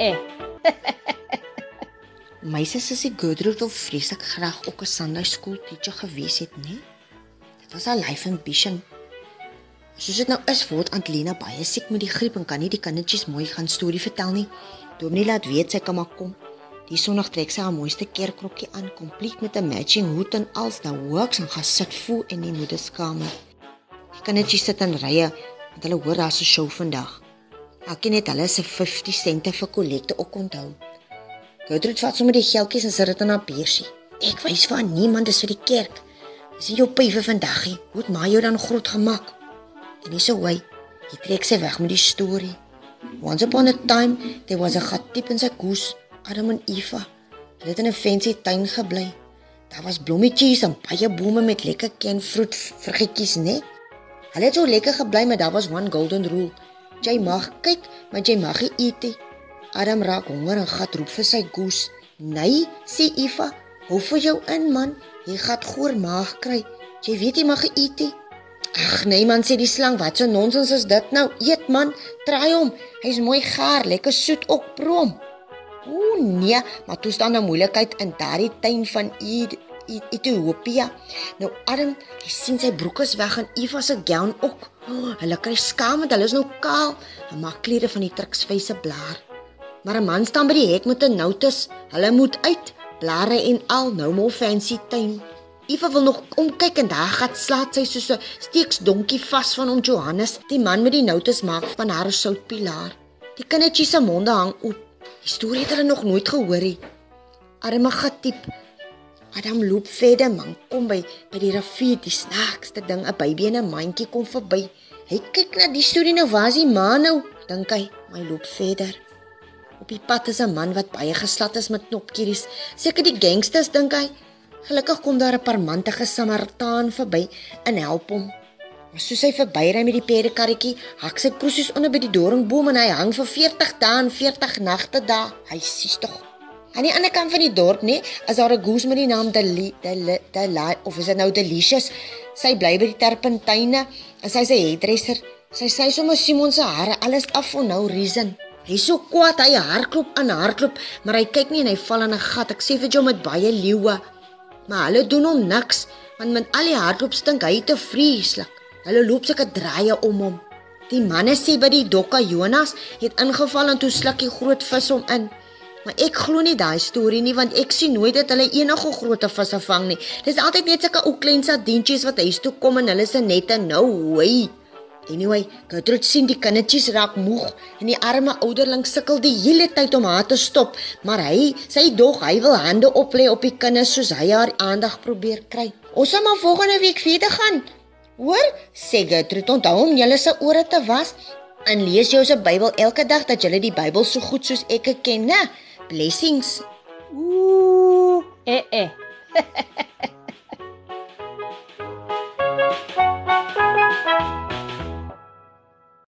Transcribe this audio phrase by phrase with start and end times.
[2.80, 6.80] is as die Gertrude of vreeslik graag ook 'n Sunday school teacher gewees het, né?
[7.60, 8.82] Dit was haar life ambition.
[9.96, 12.80] Soos dit nou is, word Antlina baie siek met die griep en kan nie die
[12.80, 14.48] kindertjies mooi gaan storie vertel nie.
[14.98, 16.34] Dominee laat weet sy kan maar kom.
[16.88, 20.80] Die Sondag trek sy haar mooiste kerkrokkie aan, kompleet met 'n matching hoed en als
[20.80, 23.30] dan works en gaan sit voel in die moederskamer.
[24.12, 25.32] Die kindertjies sit in rye
[25.70, 27.29] want hulle hoor daar's 'n show vandag.
[27.86, 30.68] Elkeen het hulle se 50 sente vir kollekte ook onthou.
[31.68, 33.86] Gertrude vat sommer die geldjies en sit dit in haar beursie.
[34.20, 36.00] Ek wys vir niemand is vir die kerk.
[36.58, 37.78] Dis nie jou pyfe vandag nie.
[37.92, 39.32] Hoe het maar jou dan groot gemaak?
[40.04, 40.58] En dis so hy.
[41.10, 42.52] Hy trek sy weg met die storie.
[43.22, 45.94] Once upon a time there was a gat diep in sy koes,
[46.28, 47.00] Adam en Eva.
[47.60, 49.06] Hulle het in 'n fancy tuin gebly.
[49.70, 53.60] Daar was blommetjies en baie bome met lekker kenvruit vruggetjies, né?
[54.32, 56.50] Hulle het so lekker gebly, maar daar was one golden rule.
[57.02, 59.16] Jy mag kyk, maar jy mag nie eet nie.
[59.72, 61.90] Adam raak honger en gat roep vir sy goose.
[62.18, 63.52] "Nee," sê Eva,
[63.88, 64.96] "hou vir jou in, man.
[65.26, 66.64] Jy gaan goor maag kry.
[67.02, 68.14] Jy weet jy mag eet nie."
[68.70, 71.26] Ag nee man sê die slang, wat so nonsens is dit nou?
[71.42, 71.90] Eet man,
[72.26, 72.70] try hom.
[73.02, 75.16] Hy's mooi gaar, lekker soet ook prom.
[75.90, 79.12] Ooh nee, maar toe staan 'n moeilikheid in daardie tuin van
[79.86, 80.88] Ethiopië.
[81.38, 84.68] Nou Adam, hy sien sy broek is weg en Eva se gown ook.
[84.88, 86.94] Oh, hulle kry skaam want hulle is nou kaal.
[87.28, 89.18] Hulle maak klere van die truksvyse blaar.
[89.84, 91.68] Maar 'n man staan by die hek met 'n notas.
[91.90, 95.20] Hulle moet uit, blare en al, nou more fancy tuin.
[95.66, 99.80] Eva wil nog omkyk en daar gaan slaat sy soos 'n steeksdonkie vas van om
[99.80, 100.38] Johannes.
[100.48, 102.92] Die man met die notas maak van haar soutpilaar.
[103.36, 104.80] Die kindertjies se monde hang oop.
[105.22, 106.78] Die storie het hulle nog nooit gehoor nie.
[107.60, 108.40] Arme gatiep.
[109.38, 113.56] Adam loop verder man, kom by by die rivier, die snaakste ding, 'n baby en
[113.56, 114.68] 'n mandjie kom verby.
[115.10, 117.22] Hy kyk na die storie nou, waar is die ma nou?
[117.48, 118.94] Dink hy, my loop verder.
[119.80, 122.46] Op die pad is 'n man wat baie geslat is met knopkieries.
[122.76, 124.10] Seker die gangsters dink hy.
[124.68, 127.28] Gelukkig kom daar 'n parmantige Samaritaan verby
[127.64, 128.32] en help hom.
[128.90, 132.76] Maar soos hy verbyry met die perdekarretjie, hak sy kroesies onder by die doringboom en
[132.76, 135.32] hy hang vir 40 dae en 40 nagte daar.
[135.50, 136.29] Hy sies tog.
[136.74, 139.30] Aan die ander kant van die dorp, nê, is daar 'n goose met die naam
[139.30, 141.90] Deli, Deli, Deli of is dit nou Delicious?
[142.34, 143.86] Sy bly by die terpentyne
[144.22, 145.18] en sy's 'n hairdresser.
[145.52, 148.36] Sy sê sommer Simon se hare alles af for no reason.
[148.64, 152.14] Hy's so kwaad, hy hardloop aan hardloop, maar hy kyk nie en hy val in
[152.14, 152.50] 'n gat.
[152.50, 154.00] Ek sê vir jou met baie leeuwe
[154.70, 155.86] maar hulle doen hom niks
[156.18, 158.48] want met al die hardloop stink hy te vreeslik.
[158.84, 160.34] Hulle loop sulke draaie om hom.
[160.90, 164.90] Die manne sê by die dokka Jonas het ingeval en toe sluk die groot vis
[164.92, 165.30] hom in.
[165.84, 169.24] Maar ek glo nie daai storie nie want ek sien nooit dat hulle enige groot
[169.32, 169.98] visse vang nie.
[170.26, 173.56] Dis altyd net sulke ou klein sardientjies wat huis toe kom en hulle se nette
[173.62, 174.48] nou hoe.
[175.10, 177.48] Anyway, Gertrude sien die kindertjies raak moeg
[177.80, 180.76] en die arme ouderling sukkel die hele tyd om haar te stop,
[181.08, 184.52] maar hy, sy dog, hy wil hande op lê op die kinders soos hy haar
[184.62, 185.70] aandag probeer kry.
[185.96, 187.62] Ons sal maar volgende week verder gaan.
[188.20, 188.52] Hoor?
[188.76, 191.14] Sê Gertrude, onthou om julle se ore te was
[191.70, 194.92] en lees jou se Bybel elke dag dat julle die Bybel so goed soos ek
[195.02, 195.40] ken, né?
[195.90, 196.62] Blessings.
[197.12, 198.90] Ooh, eh eh.